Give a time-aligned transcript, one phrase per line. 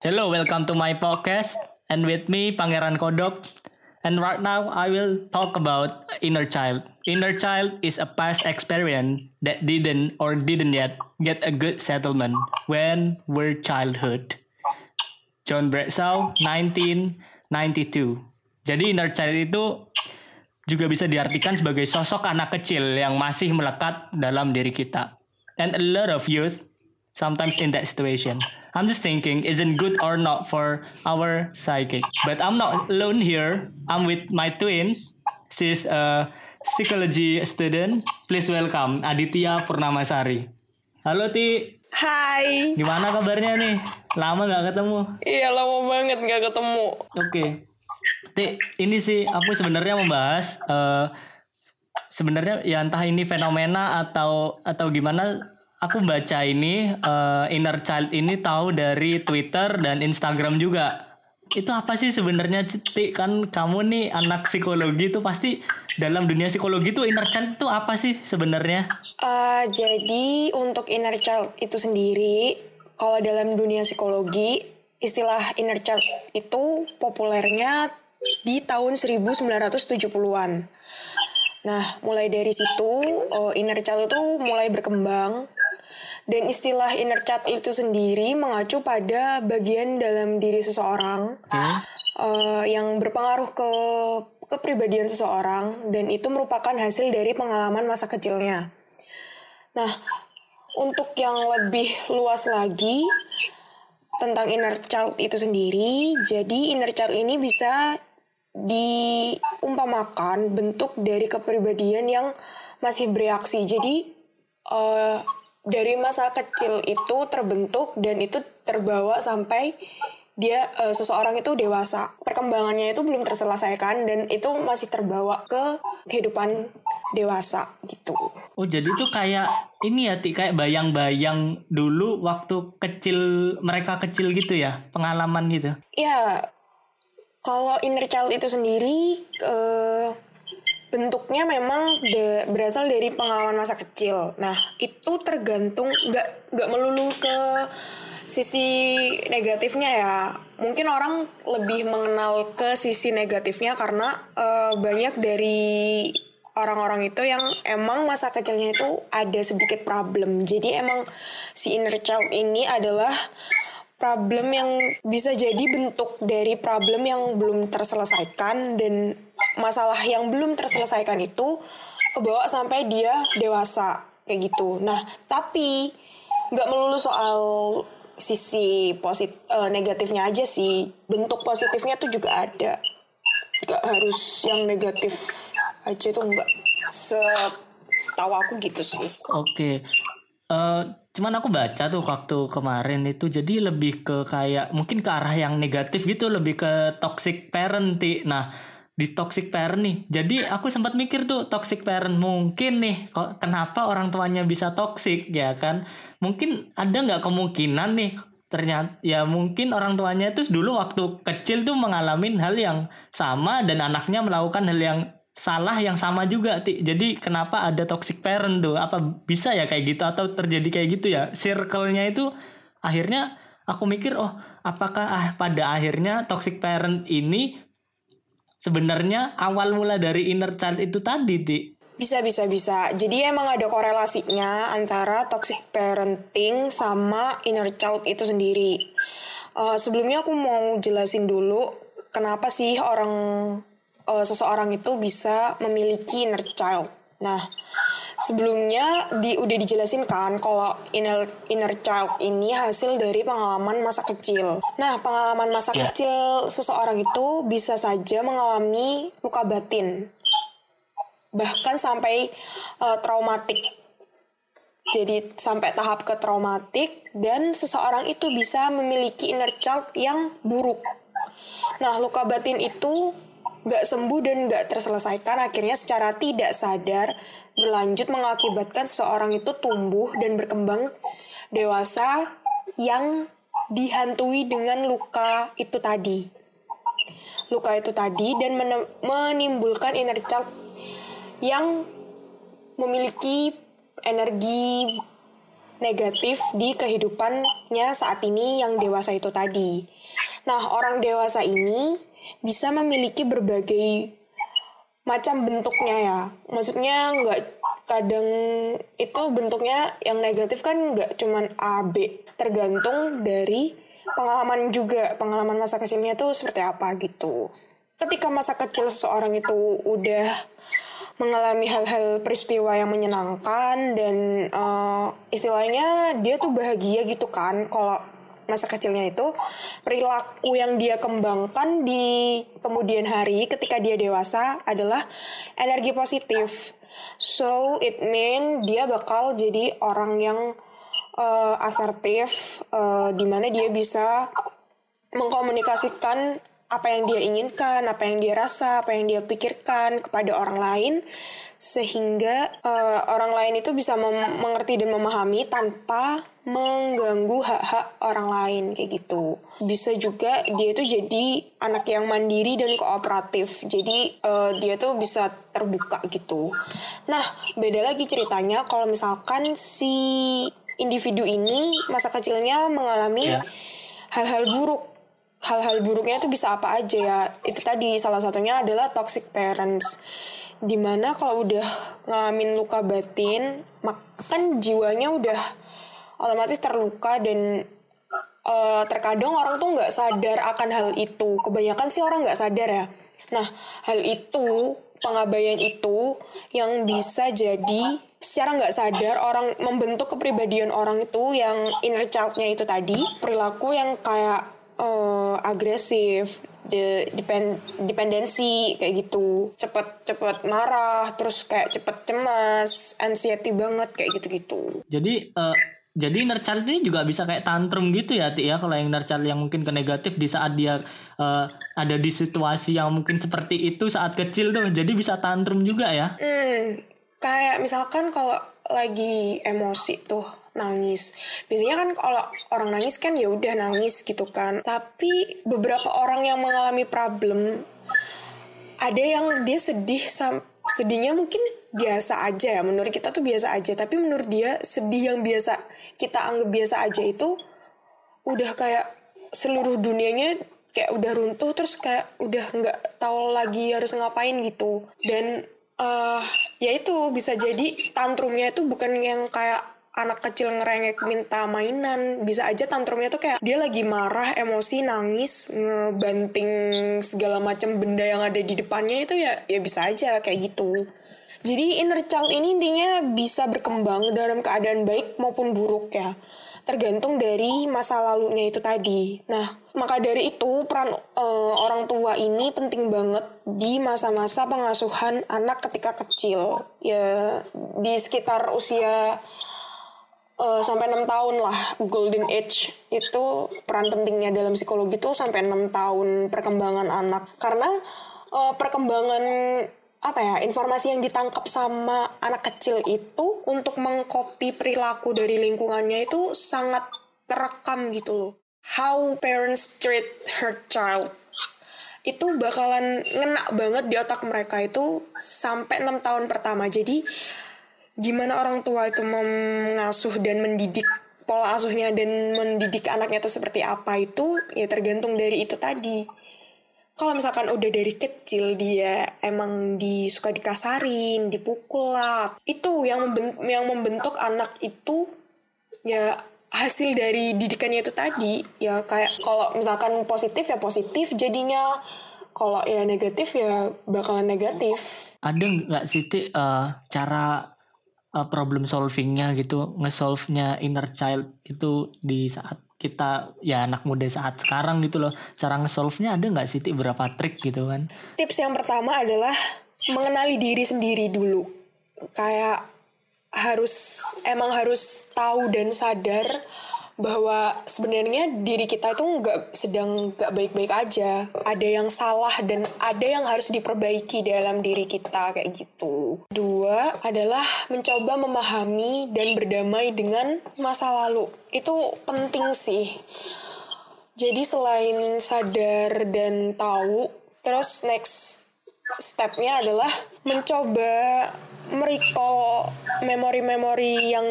[0.00, 1.60] Hello, welcome to my podcast.
[1.92, 3.44] And with me, Pangeran Kodok.
[4.00, 6.88] And right now, I will talk about inner child.
[7.04, 12.32] Inner child is a past experience that didn't or didn't yet get a good settlement
[12.64, 14.40] when we're childhood.
[15.44, 18.24] John Bradshaw, 1992.
[18.64, 19.84] Jadi inner child itu
[20.64, 25.12] juga bisa diartikan sebagai sosok anak kecil yang masih melekat dalam diri kita.
[25.60, 26.69] And a lot of youth
[27.12, 28.38] sometimes in that situation.
[28.74, 32.04] I'm just thinking, isn't good or not for our psychic?
[32.24, 33.72] But I'm not alone here.
[33.88, 35.18] I'm with my twins.
[35.50, 36.30] She's a
[36.62, 38.04] psychology student.
[38.30, 40.46] Please welcome Aditya Purnamasari.
[41.00, 42.76] Halo Ti, Hai.
[42.76, 43.74] gimana kabarnya nih?
[44.14, 44.98] Lama nggak ketemu.
[45.24, 46.86] Iya lama banget nggak ketemu.
[47.16, 47.44] Oke.
[48.36, 51.06] Ti, ini sih aku sebenarnya membahas eh
[52.10, 58.36] sebenarnya ya entah ini fenomena atau atau gimana aku baca ini eh, inner child ini
[58.38, 61.08] tahu dari Twitter dan Instagram juga.
[61.50, 63.10] Itu apa sih sebenarnya Ti?
[63.10, 65.58] Kan kamu nih anak psikologi tuh pasti
[65.98, 68.86] dalam dunia psikologi tuh inner child itu apa sih sebenarnya?
[69.18, 72.54] Eh, jadi untuk inner child itu sendiri,
[72.94, 74.62] kalau dalam dunia psikologi,
[75.02, 76.04] istilah inner child
[76.38, 77.90] itu populernya
[78.46, 80.70] di tahun 1970-an.
[81.60, 82.92] Nah, mulai dari situ,
[83.26, 85.50] eh, inner child itu mulai berkembang.
[86.28, 91.40] Dan istilah inner child itu sendiri mengacu pada bagian dalam diri seseorang
[92.20, 93.70] eh, yang berpengaruh ke
[94.50, 98.74] kepribadian seseorang dan itu merupakan hasil dari pengalaman masa kecilnya.
[99.78, 99.92] Nah,
[100.74, 103.06] untuk yang lebih luas lagi
[104.18, 107.94] tentang inner child itu sendiri, jadi inner child ini bisa
[108.50, 112.26] diumpamakan bentuk dari kepribadian yang
[112.82, 113.62] masih bereaksi.
[113.62, 114.10] Jadi
[114.66, 115.18] eh,
[115.70, 119.78] dari masa kecil itu terbentuk dan itu terbawa sampai
[120.40, 122.16] dia eh, seseorang itu dewasa.
[122.24, 126.70] Perkembangannya itu belum terselesaikan dan itu masih terbawa ke kehidupan
[127.12, 128.16] dewasa gitu.
[128.56, 129.48] Oh jadi tuh kayak
[129.84, 133.18] ini ya Ti kayak bayang-bayang dulu waktu kecil
[133.60, 135.76] mereka kecil gitu ya pengalaman gitu.
[135.96, 136.48] Ya,
[137.44, 140.08] kalau inner child itu sendiri eh,
[140.90, 144.34] bentuknya memang de- berasal dari pengalaman masa kecil.
[144.36, 147.38] Nah, itu tergantung nggak nggak melulu ke
[148.26, 148.68] sisi
[149.30, 150.14] negatifnya ya.
[150.62, 156.10] Mungkin orang lebih mengenal ke sisi negatifnya karena eh, banyak dari
[156.58, 160.44] orang-orang itu yang emang masa kecilnya itu ada sedikit problem.
[160.44, 161.06] Jadi emang
[161.54, 163.10] si inner child ini adalah
[164.00, 164.70] problem yang
[165.04, 169.12] bisa jadi bentuk dari problem yang belum terselesaikan dan
[169.58, 171.58] masalah yang belum terselesaikan itu
[172.16, 174.82] kebawa sampai dia dewasa kayak gitu.
[174.82, 175.90] Nah, tapi
[176.50, 177.38] nggak melulu soal
[178.20, 180.86] sisi posit eh, negatifnya aja sih.
[181.08, 182.78] Bentuk positifnya tuh juga ada.
[183.64, 185.14] Nggak harus yang negatif
[185.86, 186.48] aja tuh nggak.
[186.90, 189.06] Setahu aku gitu sih.
[189.32, 189.82] Oke.
[190.50, 195.34] Eh cuman aku baca tuh waktu kemarin itu jadi lebih ke kayak mungkin ke arah
[195.34, 198.22] yang negatif gitu lebih ke toxic parent Ti.
[198.26, 198.50] Nah,
[199.00, 199.96] di toxic parent nih.
[200.12, 205.32] Jadi aku sempat mikir tuh toxic parent mungkin nih kok kenapa orang tuanya bisa toxic
[205.32, 205.88] ya kan?
[206.20, 208.12] Mungkin ada nggak kemungkinan nih
[208.50, 212.78] ternyata ya mungkin orang tuanya itu dulu waktu kecil tuh mengalami hal yang
[213.14, 214.98] sama dan anaknya melakukan hal yang
[215.30, 216.84] salah yang sama juga Ti.
[216.84, 218.76] Jadi kenapa ada toxic parent tuh?
[218.76, 221.32] Apa bisa ya kayak gitu atau terjadi kayak gitu ya?
[221.32, 222.28] Circle-nya itu
[222.84, 223.38] akhirnya
[223.70, 224.34] aku mikir oh
[224.66, 227.69] apakah ah, pada akhirnya toxic parent ini
[228.60, 231.58] sebenarnya awal mula dari inner child itu tadi Ti.
[232.00, 232.92] Bisa, bisa, bisa.
[232.96, 238.80] Jadi emang ada korelasinya antara toxic parenting sama inner child itu sendiri.
[239.52, 241.60] Eh, sebelumnya aku mau jelasin dulu
[242.08, 243.12] kenapa sih orang
[244.08, 246.88] eh, seseorang itu bisa memiliki inner child.
[247.20, 247.40] Nah,
[248.20, 248.84] sebelumnya
[249.24, 254.60] di udah dijelasin kan kalau inner inner child ini hasil dari pengalaman masa kecil.
[254.76, 255.88] Nah, pengalaman masa Ya.
[255.88, 260.12] kecil seseorang itu bisa saja mengalami luka batin
[261.30, 262.28] bahkan sampai
[262.82, 263.58] uh, traumatik.
[264.90, 270.82] Jadi sampai tahap ke traumatik dan seseorang itu bisa memiliki inner child yang buruk.
[271.78, 273.14] Nah, luka batin itu
[273.60, 277.12] nggak sembuh dan nggak terselesaikan akhirnya secara tidak sadar
[277.56, 280.90] berlanjut mengakibatkan seseorang itu tumbuh dan berkembang
[281.50, 282.30] dewasa
[282.78, 283.26] yang
[283.70, 286.26] dihantui dengan luka itu tadi.
[287.50, 288.54] Luka itu tadi dan
[289.02, 290.46] menimbulkan inner child
[291.42, 291.82] yang
[292.78, 293.50] memiliki
[294.06, 294.86] energi
[295.80, 299.84] negatif di kehidupannya saat ini yang dewasa itu tadi.
[300.46, 301.96] Nah, orang dewasa ini
[302.44, 304.19] bisa memiliki berbagai
[305.10, 306.20] macam bentuknya ya.
[306.46, 307.40] Maksudnya nggak
[307.90, 308.28] kadang
[308.94, 312.22] itu bentuknya yang negatif kan nggak cuman A, B.
[312.38, 313.74] Tergantung dari
[314.14, 315.18] pengalaman juga.
[315.18, 317.50] Pengalaman masa kecilnya tuh seperti apa gitu.
[317.98, 320.30] Ketika masa kecil seseorang itu udah
[321.20, 324.16] mengalami hal-hal peristiwa yang menyenangkan dan
[324.56, 328.00] uh, istilahnya dia tuh bahagia gitu kan kalau
[328.50, 329.30] masa kecilnya itu
[329.86, 335.06] perilaku yang dia kembangkan di kemudian hari ketika dia dewasa adalah
[335.54, 336.74] energi positif.
[337.16, 340.38] So it mean dia bakal jadi orang yang
[341.14, 344.26] uh, asertif, uh, mana dia bisa
[345.14, 350.58] mengkomunikasikan apa yang dia inginkan, apa yang dia rasa, apa yang dia pikirkan kepada orang
[350.58, 350.94] lain
[351.60, 353.92] sehingga uh, orang lain itu bisa
[354.40, 359.36] mengerti dan memahami tanpa mengganggu hak-hak orang lain kayak gitu.
[359.60, 363.68] Bisa juga dia itu jadi anak yang mandiri dan kooperatif.
[363.68, 366.48] Jadi uh, dia tuh bisa terbuka gitu.
[367.12, 367.20] Nah,
[367.60, 370.48] beda lagi ceritanya kalau misalkan si
[370.80, 373.44] individu ini masa kecilnya mengalami hal
[374.16, 374.82] hal-hal buruk.
[375.40, 377.20] Hal-hal buruknya itu bisa apa aja ya.
[377.44, 380.00] Itu tadi salah satunya adalah toxic parents
[380.60, 381.64] di mana kalau udah
[382.04, 383.64] ngalamin luka batin
[384.20, 385.40] kan jiwanya udah
[386.20, 387.64] otomatis terluka dan
[388.44, 391.40] uh, terkadang orang tuh nggak sadar akan hal itu.
[391.40, 392.84] Kebanyakan sih orang nggak sadar ya.
[393.32, 393.46] Nah
[393.88, 396.20] hal itu pengabaian itu
[396.52, 402.68] yang bisa jadi secara nggak sadar orang membentuk kepribadian orang itu yang inner childnya itu
[402.68, 404.44] tadi perilaku yang kayak
[404.76, 409.56] uh, agresif de depend dependensi kayak gitu.
[409.56, 415.54] Cepet cepet marah terus kayak cepet cemas anxiety banget kayak gitu gitu jadi uh,
[415.90, 419.42] jadi child ini juga bisa kayak tantrum gitu ya Ti ya kalau yang child yang
[419.42, 420.86] mungkin ke negatif di saat dia
[421.18, 421.44] uh,
[421.74, 426.14] ada di situasi yang mungkin seperti itu saat kecil tuh jadi bisa tantrum juga ya
[426.14, 426.86] hmm,
[427.18, 428.38] kayak misalkan kalau
[428.70, 430.22] lagi emosi tuh
[430.54, 431.14] nangis.
[431.46, 432.22] Biasanya kan kalau
[432.54, 434.62] orang nangis kan ya udah nangis gitu kan.
[434.62, 437.62] Tapi beberapa orang yang mengalami problem
[438.80, 440.40] ada yang dia sedih sam
[440.76, 441.40] sedihnya mungkin
[441.74, 442.62] biasa aja ya.
[442.62, 443.72] Menurut kita tuh biasa aja.
[443.78, 445.58] Tapi menurut dia sedih yang biasa
[445.98, 447.38] kita anggap biasa aja itu
[448.26, 448.86] udah kayak
[449.30, 450.38] seluruh dunianya
[450.70, 454.86] kayak udah runtuh terus kayak udah nggak tahu lagi harus ngapain gitu.
[455.02, 455.46] Dan
[455.78, 456.22] uh,
[456.58, 462.46] ya itu bisa jadi tantrumnya itu bukan yang kayak anak kecil ngerengek minta mainan bisa
[462.46, 466.50] aja tantrumnya tuh kayak dia lagi marah emosi nangis ngebanting
[467.02, 470.86] segala macam benda yang ada di depannya itu ya ya bisa aja kayak gitu
[471.42, 476.14] jadi inner child ini intinya bisa berkembang dalam keadaan baik maupun buruk ya
[476.68, 479.18] tergantung dari masa lalunya itu tadi.
[479.26, 485.64] Nah, maka dari itu peran uh, orang tua ini penting banget di masa-masa pengasuhan anak
[485.66, 486.62] ketika kecil.
[486.84, 487.40] Ya
[487.80, 489.18] di sekitar usia
[490.40, 492.72] uh, sampai enam tahun lah golden age.
[492.88, 497.28] Itu peran pentingnya dalam psikologi itu sampai enam tahun perkembangan anak.
[497.36, 497.68] Karena
[498.32, 499.24] uh, perkembangan
[500.00, 506.32] apa ya informasi yang ditangkap sama anak kecil itu untuk mengcopy perilaku dari lingkungannya itu
[506.32, 506.88] sangat
[507.28, 508.32] terekam gitu loh.
[508.80, 510.04] How parents treat
[510.40, 511.12] her child.
[512.00, 516.64] Itu bakalan ngena banget di otak mereka itu sampai enam tahun pertama.
[516.72, 517.04] Jadi
[518.00, 520.88] gimana orang tua itu mengasuh dan mendidik
[521.28, 526.08] pola asuhnya dan mendidik anaknya itu seperti apa itu ya tergantung dari itu tadi.
[526.98, 533.64] Kalau misalkan udah dari kecil dia emang disuka dikasarin dipukul lah itu yang membentuk, yang
[533.70, 535.08] membentuk anak itu
[535.86, 536.18] ya
[536.50, 538.42] hasil dari didikannya itu tadi.
[538.58, 541.78] Ya kayak kalau misalkan positif ya positif jadinya.
[542.30, 545.12] Kalau ya negatif ya bakalan negatif.
[545.18, 547.49] Ada nggak sih uh, cara
[548.14, 554.40] uh, problem solvingnya gitu ngesolve-nya inner child itu di saat kita ya anak muda saat
[554.40, 555.12] sekarang gitu loh.
[555.36, 557.92] Cara ngesolve-nya ada nggak sih berapa trik gitu kan?
[558.16, 559.36] Tips yang pertama adalah
[559.92, 561.44] mengenali diri sendiri dulu.
[562.16, 562.64] Kayak
[563.30, 566.24] harus emang harus tahu dan sadar
[566.96, 571.28] bahwa sebenarnya diri kita itu nggak sedang nggak baik-baik aja.
[571.46, 576.24] Ada yang salah dan ada yang harus diperbaiki dalam diri kita kayak gitu.
[576.32, 581.28] Dua adalah mencoba memahami dan berdamai dengan masa lalu.
[581.54, 582.96] Itu penting sih.
[584.20, 587.08] Jadi selain sadar dan tahu
[587.40, 588.44] terus next
[589.00, 589.88] stepnya adalah
[590.28, 590.92] mencoba
[591.70, 592.68] merecall
[593.00, 594.28] memori-memori yang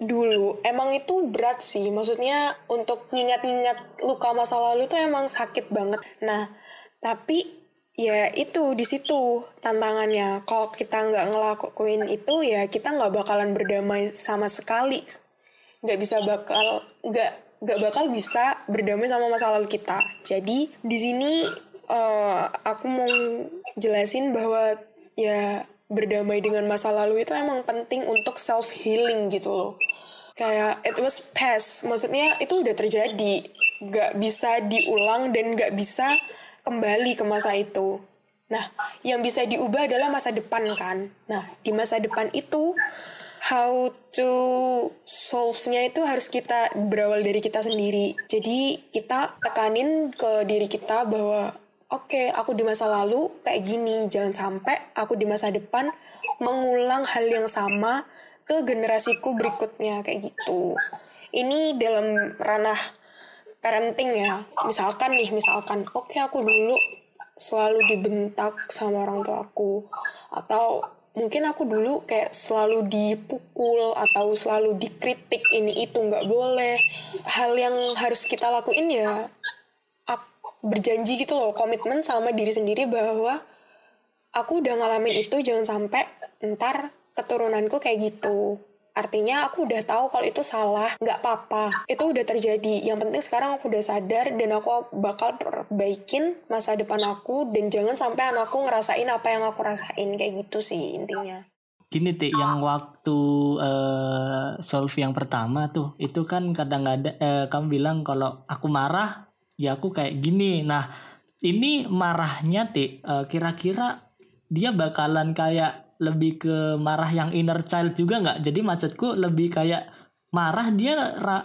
[0.00, 1.92] dulu emang itu berat sih.
[1.92, 6.00] Maksudnya untuk ngingat-ngingat luka masa lalu tuh emang sakit banget.
[6.24, 6.48] Nah
[7.04, 7.44] tapi
[7.94, 10.40] ya itu di situ tantangannya.
[10.48, 15.04] Kalau kita nggak ngelakuin itu ya kita nggak bakalan berdamai sama sekali.
[15.84, 20.00] Nggak bisa bakal nggak nggak bakal bisa berdamai sama masa lalu kita.
[20.24, 21.44] Jadi di sini
[21.92, 23.12] uh, aku mau
[23.76, 24.80] jelasin bahwa
[25.12, 29.74] ya berdamai dengan masa lalu itu emang penting untuk self healing gitu loh
[30.40, 31.84] kayak it was past.
[31.84, 33.44] Maksudnya itu udah terjadi.
[33.84, 36.16] Gak bisa diulang dan gak bisa
[36.64, 38.00] kembali ke masa itu.
[38.48, 38.64] Nah
[39.04, 41.12] yang bisa diubah adalah masa depan kan.
[41.28, 42.72] Nah di masa depan itu
[43.52, 44.32] how to
[45.04, 48.16] solve-nya itu harus kita berawal dari kita sendiri.
[48.28, 51.56] Jadi kita tekanin ke diri kita bahwa
[51.88, 55.88] oke okay, aku di masa lalu kayak gini jangan sampai aku di masa depan
[56.38, 58.06] mengulang hal yang sama
[58.50, 60.74] ke generasiku berikutnya kayak gitu.
[61.30, 62.80] Ini dalam ranah
[63.62, 64.42] parenting ya.
[64.66, 66.74] Misalkan nih misalkan oke okay, aku dulu
[67.38, 69.86] selalu dibentak sama orang tua aku
[70.34, 70.82] atau
[71.14, 76.82] mungkin aku dulu kayak selalu dipukul atau selalu dikritik ini itu nggak boleh.
[77.30, 79.30] Hal yang harus kita lakuin ya
[80.60, 83.40] berjanji gitu loh komitmen sama diri sendiri bahwa
[84.36, 86.04] aku udah ngalamin itu jangan sampai
[86.44, 88.60] ntar keturunanku kayak gitu.
[88.90, 91.86] Artinya aku udah tahu kalau itu salah nggak apa-apa.
[91.86, 92.84] Itu udah terjadi.
[92.84, 97.94] Yang penting sekarang aku udah sadar dan aku bakal perbaikin masa depan aku dan jangan
[97.94, 100.18] sampai anakku ngerasain apa yang aku rasain.
[100.18, 101.46] Kayak gitu sih intinya.
[101.90, 103.18] Gini tik yang waktu
[103.58, 109.26] uh, solve yang pertama tuh itu kan kadang-kadang uh, kamu bilang kalau aku marah
[109.58, 110.62] ya aku kayak gini.
[110.62, 110.86] Nah
[111.42, 114.06] ini marahnya ti uh, kira-kira
[114.46, 118.38] dia bakalan kayak lebih ke marah yang inner child juga nggak?
[118.40, 119.92] Jadi maksudku lebih kayak
[120.30, 120.94] marah dia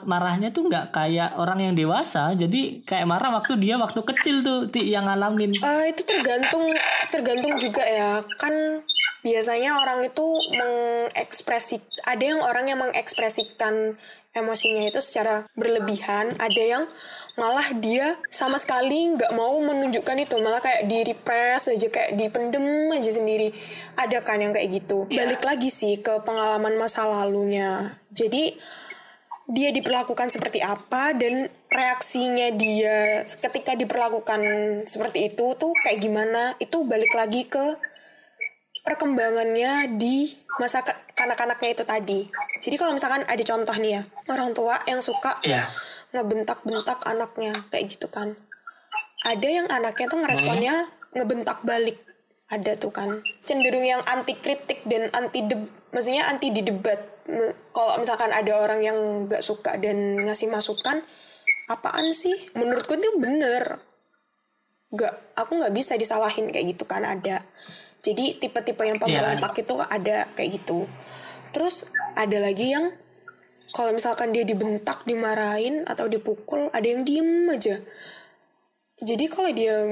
[0.06, 2.32] marahnya tuh nggak kayak orang yang dewasa.
[2.34, 5.52] Jadi kayak marah waktu dia waktu kecil tuh yang ngalamin.
[5.60, 6.72] Uh, itu tergantung
[7.12, 8.24] tergantung juga ya.
[8.40, 8.86] Kan
[9.26, 10.22] biasanya orang itu
[10.54, 13.98] mengekspresi ada yang orang yang mengekspresikan
[14.38, 16.86] emosinya itu secara berlebihan ada yang
[17.36, 22.64] malah dia sama sekali nggak mau menunjukkan itu malah kayak di repress aja kayak dipendem
[22.96, 23.52] aja sendiri.
[24.00, 25.08] Ada kan yang kayak gitu.
[25.12, 25.28] Yeah.
[25.28, 28.00] balik lagi sih ke pengalaman masa lalunya.
[28.16, 28.56] Jadi
[29.46, 34.42] dia diperlakukan seperti apa dan reaksinya dia ketika diperlakukan
[34.90, 37.78] seperti itu tuh kayak gimana itu balik lagi ke
[38.86, 40.30] perkembangannya di
[40.62, 40.86] masa
[41.18, 42.22] kanak-kanaknya itu tadi.
[42.62, 45.68] Jadi kalau misalkan ada contoh nih ya, orang tua yang suka yeah
[46.16, 48.40] ngebentak-bentak anaknya kayak gitu kan.
[49.28, 50.76] Ada yang anaknya tuh ngeresponnya
[51.12, 52.00] ngebentak balik.
[52.48, 53.20] Ada tuh kan.
[53.44, 55.60] Cenderung yang anti kritik dan anti de
[55.92, 56.98] maksudnya anti di debat
[57.74, 61.02] kalau misalkan ada orang yang nggak suka dan ngasih masukan
[61.68, 62.54] apaan sih?
[62.56, 63.82] Menurutku itu bener.
[64.94, 67.44] Nggak aku nggak bisa disalahin kayak gitu kan ada
[68.06, 69.64] jadi tipe-tipe yang iya, pemberontak yeah.
[69.66, 70.80] itu ada kayak gitu
[71.50, 72.94] terus ada lagi yang
[73.76, 77.76] kalau misalkan dia dibentak, dimarahin atau dipukul, ada yang diem aja.
[79.04, 79.84] Jadi kalau dia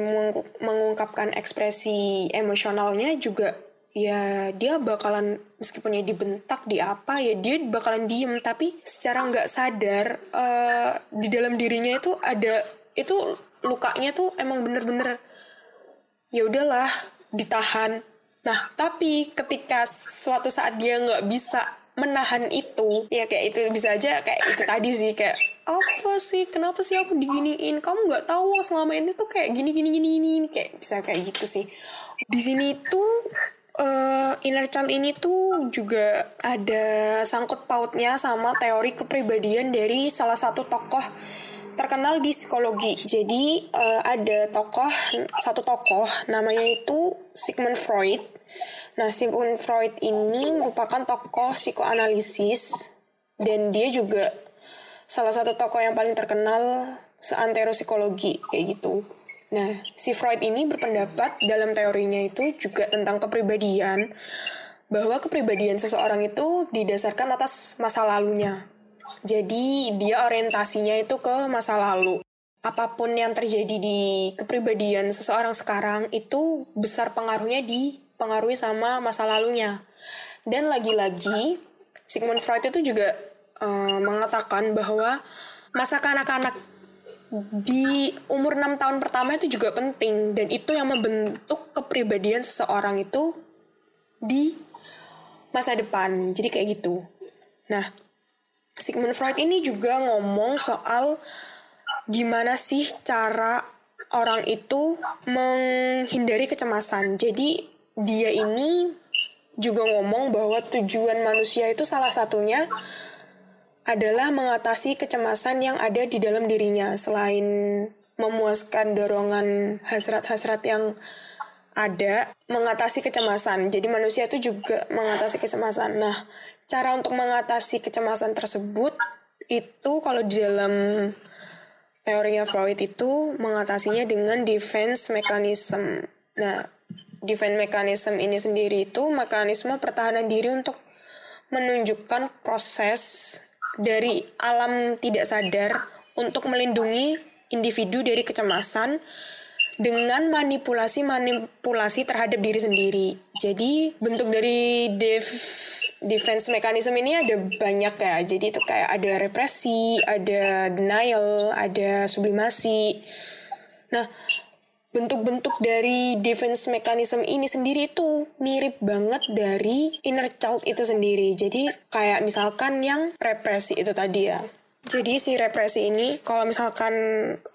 [0.64, 3.52] mengungkapkan ekspresi emosionalnya juga
[3.92, 9.46] ya dia bakalan meskipun dia dibentak di apa ya dia bakalan diem tapi secara nggak
[9.46, 12.66] sadar uh, di dalam dirinya itu ada
[12.98, 13.14] itu
[13.62, 15.22] lukanya tuh emang bener-bener
[16.34, 16.90] ya udahlah
[17.34, 18.06] ditahan.
[18.46, 21.60] Nah tapi ketika suatu saat dia nggak bisa
[21.94, 26.44] menahan itu ya kayak itu bisa aja kayak itu tadi sih kayak apa sih?
[26.48, 27.80] Kenapa sih aku diginiin?
[27.80, 31.48] Kamu nggak tahu selama ini tuh kayak gini gini gini gini kayak bisa kayak gitu
[31.48, 31.66] sih.
[32.28, 33.12] Di sini tuh
[33.80, 40.68] uh, inner child ini tuh juga ada sangkut pautnya sama teori kepribadian dari salah satu
[40.68, 41.04] tokoh
[41.74, 42.98] terkenal di psikologi.
[43.06, 44.90] Jadi uh, ada tokoh
[45.42, 48.34] satu tokoh namanya itu Sigmund Freud
[48.94, 52.94] Nah, Sigmund Freud ini merupakan tokoh psikoanalisis
[53.42, 54.30] dan dia juga
[55.10, 59.02] salah satu tokoh yang paling terkenal seantero psikologi kayak gitu.
[59.54, 64.14] Nah, si Freud ini berpendapat dalam teorinya itu juga tentang kepribadian
[64.94, 68.70] bahwa kepribadian seseorang itu didasarkan atas masa lalunya.
[69.22, 72.26] Jadi, dia orientasinya itu ke masa lalu.
[72.66, 79.28] Apa pun yang terjadi di kepribadian seseorang sekarang itu besar pengaruhnya di dipengaruhi sama masa
[79.28, 79.84] lalunya.
[80.48, 81.60] Dan lagi-lagi
[82.08, 83.12] Sigmund Freud itu juga
[83.60, 85.20] uh, mengatakan bahwa
[85.76, 86.56] masa kanak-kanak
[87.66, 93.36] di umur 6 tahun pertama itu juga penting dan itu yang membentuk kepribadian seseorang itu
[94.24, 94.56] di
[95.52, 96.32] masa depan.
[96.32, 97.04] Jadi kayak gitu.
[97.68, 97.84] Nah,
[98.74, 101.22] Sigmund Freud ini juga ngomong soal
[102.10, 103.64] gimana sih cara
[104.14, 104.98] orang itu
[105.30, 107.16] menghindari kecemasan.
[107.22, 107.64] Jadi
[107.94, 108.90] dia ini
[109.58, 112.66] juga ngomong bahwa tujuan manusia itu salah satunya
[113.84, 117.46] adalah mengatasi kecemasan yang ada di dalam dirinya selain
[118.16, 120.96] memuaskan dorongan hasrat-hasrat yang
[121.74, 123.70] ada mengatasi kecemasan.
[123.74, 125.98] Jadi manusia itu juga mengatasi kecemasan.
[125.98, 126.26] Nah,
[126.70, 128.94] cara untuk mengatasi kecemasan tersebut
[129.52, 130.74] itu kalau di dalam
[132.08, 136.06] teorinya Freud itu mengatasinya dengan defense mechanism.
[136.40, 136.66] Nah,
[137.24, 140.78] defense mechanism ini sendiri itu mekanisme pertahanan diri untuk
[141.54, 143.40] menunjukkan proses
[143.78, 145.72] dari alam tidak sadar
[146.14, 147.18] untuk melindungi
[147.54, 149.02] individu dari kecemasan
[149.82, 153.10] dengan manipulasi-manipulasi terhadap diri sendiri.
[153.42, 155.26] Jadi bentuk dari def
[156.04, 158.18] defense mechanism ini ada banyak ya.
[158.22, 163.00] Jadi itu kayak ada represi, ada denial, ada sublimasi.
[163.96, 164.06] Nah,
[164.94, 171.34] bentuk-bentuk dari defense mechanism ini sendiri itu mirip banget dari inner child itu sendiri.
[171.34, 174.40] Jadi kayak misalkan yang represi itu tadi ya.
[174.84, 176.94] Jadi si represi ini kalau misalkan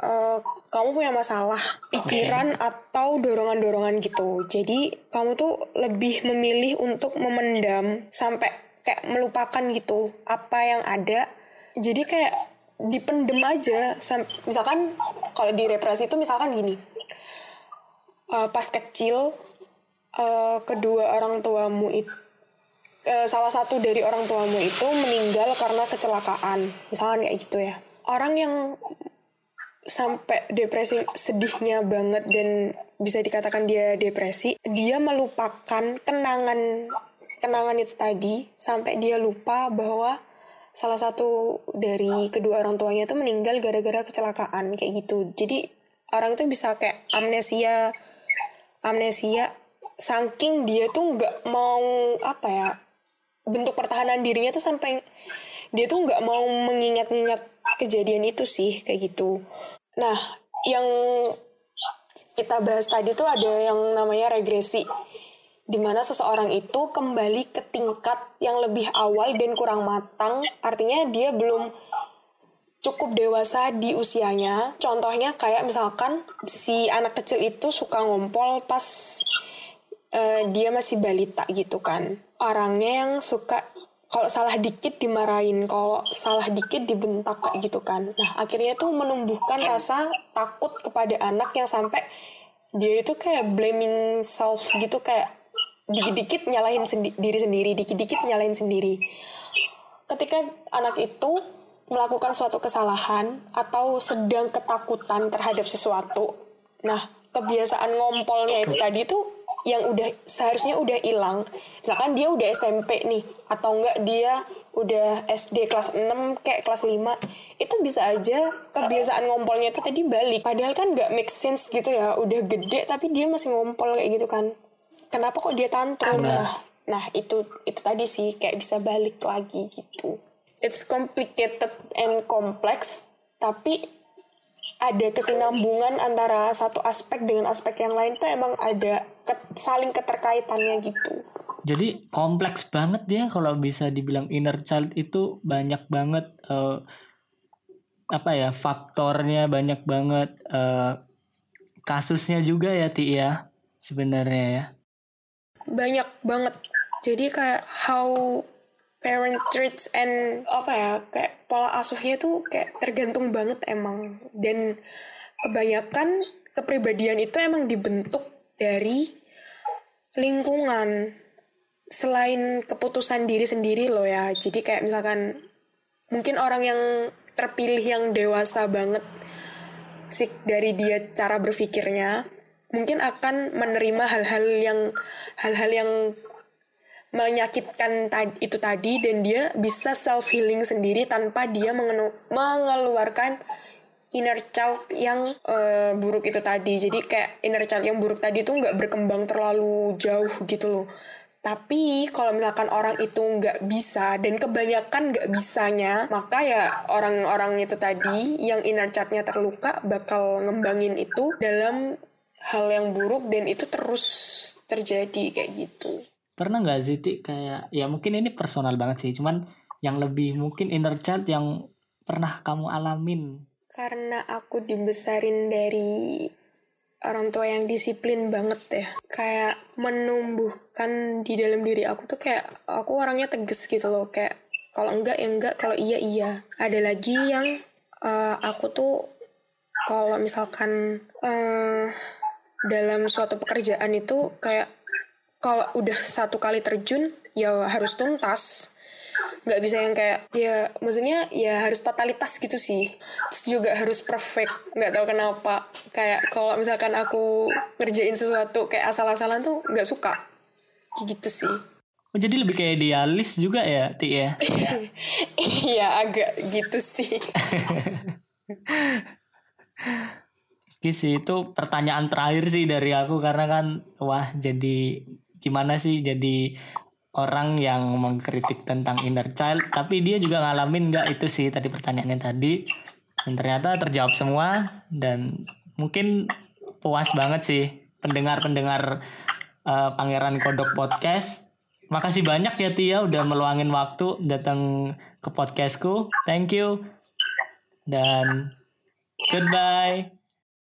[0.01, 2.61] uh, kamu punya masalah pikiran okay.
[2.61, 4.45] atau dorongan-dorongan gitu.
[4.49, 8.53] Jadi kamu tuh lebih memilih untuk memendam sampai
[8.85, 11.29] kayak melupakan gitu apa yang ada.
[11.77, 12.35] Jadi kayak
[12.79, 13.97] dipendem aja.
[14.45, 14.93] Misalkan
[15.33, 16.77] kalau di represi itu misalkan gini.
[18.29, 19.33] Uh, pas kecil
[20.21, 22.13] uh, kedua orang tuamu itu
[23.09, 28.33] e, salah satu dari orang tuamu itu meninggal karena kecelakaan misalnya kayak gitu ya orang
[28.37, 28.53] yang
[29.89, 36.93] sampai depresi sedihnya banget dan bisa dikatakan dia depresi dia melupakan kenangan
[37.41, 40.21] kenangan itu tadi sampai dia lupa bahwa
[40.77, 45.73] salah satu dari kedua orang tuanya itu meninggal gara-gara kecelakaan kayak gitu jadi
[46.13, 47.91] orang itu bisa kayak amnesia
[48.85, 49.57] amnesia
[49.97, 52.69] saking dia tuh nggak mau apa ya
[53.49, 55.01] bentuk pertahanan dirinya tuh sampai
[55.73, 57.41] dia tuh nggak mau mengingat-ingat
[57.77, 59.45] kejadian itu sih kayak gitu.
[59.99, 60.17] Nah,
[60.67, 60.87] yang
[62.39, 64.87] kita bahas tadi tuh ada yang namanya regresi
[65.69, 70.41] di mana seseorang itu kembali ke tingkat yang lebih awal dan kurang matang.
[70.65, 71.69] Artinya dia belum
[72.81, 74.79] cukup dewasa di usianya.
[74.81, 78.81] Contohnya kayak misalkan si anak kecil itu suka ngompol pas
[80.17, 82.17] uh, dia masih balita gitu kan.
[82.41, 83.61] Orangnya yang suka
[84.09, 88.17] kalau salah dikit dimarahin, kalau salah dikit dibentak kayak gitu kan.
[88.17, 92.01] Nah, akhirnya tuh menumbuhkan rasa takut kepada anak yang sampai
[92.73, 95.29] dia itu kayak blaming self gitu kayak
[95.89, 98.97] dikit-dikit nyalahin sendi diri sendiri, dikit-dikit nyalahin sendiri.
[100.09, 100.41] Ketika
[100.73, 101.33] anak itu
[101.93, 106.37] melakukan suatu kesalahan atau sedang ketakutan terhadap sesuatu,
[106.81, 107.01] nah
[107.33, 109.38] kebiasaan ngompolnya itu tadi tuh
[109.69, 111.45] yang udah seharusnya udah hilang.
[111.85, 113.21] Misalkan dia udah SMP nih
[113.53, 114.33] atau enggak dia
[114.73, 116.97] udah SD kelas 6 kayak kelas 5
[117.61, 118.39] itu bisa aja
[118.73, 120.41] kebiasaan ngompolnya itu tadi balik.
[120.41, 124.27] Padahal kan nggak make sense gitu ya udah gede tapi dia masih ngompol kayak gitu
[124.31, 124.57] kan.
[125.13, 126.25] Kenapa kok dia tantrum?
[126.25, 126.49] Nah
[126.89, 130.17] nah itu itu tadi sih kayak bisa balik lagi gitu.
[130.65, 133.98] It's complicated and complex tapi
[134.79, 140.87] ada kesinambungan antara satu aspek dengan aspek yang lain tuh emang ada ke, saling keterkaitannya
[140.87, 141.13] gitu.
[141.67, 146.87] Jadi kompleks banget ya kalau bisa dibilang inner child itu banyak banget uh,
[148.09, 151.03] apa ya faktornya banyak banget uh,
[151.83, 153.31] kasusnya juga ya Ti ya
[153.83, 154.65] sebenarnya ya.
[155.67, 156.55] Banyak banget.
[157.03, 158.41] Jadi kayak how
[158.99, 164.19] parent treats and apa ya kayak pola asuhnya tuh kayak tergantung banget emang.
[164.35, 164.79] Dan
[165.47, 166.23] kebanyakan
[166.55, 168.27] kepribadian itu emang dibentuk
[168.59, 169.07] dari
[170.19, 171.15] lingkungan.
[171.89, 174.29] Selain keputusan diri sendiri loh ya.
[174.37, 175.41] Jadi kayak misalkan
[176.13, 176.81] mungkin orang yang
[177.39, 179.01] terpilih yang dewasa banget
[180.09, 182.25] sih dari dia cara berpikirnya
[182.73, 184.81] mungkin akan menerima hal-hal yang
[185.41, 185.91] hal-hal yang
[187.09, 188.13] menyakitkan
[188.45, 191.73] itu tadi dan dia bisa self healing sendiri tanpa dia
[192.29, 193.41] mengeluarkan
[194.13, 196.77] inner child yang uh, buruk itu tadi.
[196.77, 200.87] Jadi kayak inner child yang buruk tadi itu nggak berkembang terlalu jauh gitu loh.
[201.39, 207.79] Tapi kalau misalkan orang itu nggak bisa dan kebanyakan nggak bisanya maka ya orang-orang itu
[207.79, 211.95] tadi yang inner childnya terluka bakal ngembangin itu dalam
[212.53, 214.05] hal yang buruk dan itu terus
[214.67, 216.03] terjadi kayak gitu
[216.39, 219.43] pernah nggak sih Ti, kayak ya mungkin ini personal banget sih cuman
[219.83, 221.67] yang lebih mungkin inner child yang
[222.09, 223.45] pernah kamu alamin?
[223.69, 226.25] Karena aku dibesarin dari
[227.05, 228.87] orang tua yang disiplin banget ya.
[229.07, 234.09] Kayak menumbuhkan di dalam diri aku tuh kayak aku orangnya tegas gitu loh.
[234.09, 234.41] Kayak
[234.73, 236.31] kalau enggak ya enggak, kalau iya iya.
[236.59, 237.47] Ada lagi yang
[238.03, 238.95] uh, aku tuh
[239.87, 241.87] kalau misalkan uh,
[242.67, 244.78] dalam suatu pekerjaan itu kayak
[245.39, 248.75] kalau udah satu kali terjun ya harus tuntas.
[249.47, 252.91] Nggak bisa yang kayak ya maksudnya ya harus totalitas gitu sih.
[253.33, 254.53] Terus juga harus perfect.
[254.75, 255.67] Nggak tahu kenapa.
[255.95, 257.49] Kayak kalau misalkan aku
[257.79, 260.13] ngerjain sesuatu kayak asal-asalan tuh nggak suka.
[261.07, 261.55] Gitu sih.
[262.09, 264.31] Oh, jadi lebih kayak idealis juga ya Ti ya?
[265.69, 267.21] Iya agak gitu sih.
[270.79, 273.67] Oke sih itu pertanyaan terakhir sih dari aku karena kan
[273.99, 275.03] wah jadi
[275.39, 276.59] gimana sih jadi
[277.19, 282.19] orang yang mengkritik tentang inner child tapi dia juga ngalamin nggak itu sih tadi pertanyaannya
[282.21, 282.63] tadi.
[283.27, 285.43] Dan ternyata terjawab semua dan
[285.77, 286.31] mungkin
[286.81, 287.65] puas banget sih
[288.01, 289.03] pendengar-pendengar
[289.67, 291.45] uh, Pangeran Kodok Podcast.
[291.89, 296.13] Makasih banyak ya Tia udah meluangin waktu datang ke podcastku.
[296.29, 296.85] Thank you.
[297.89, 298.53] Dan
[299.33, 300.18] goodbye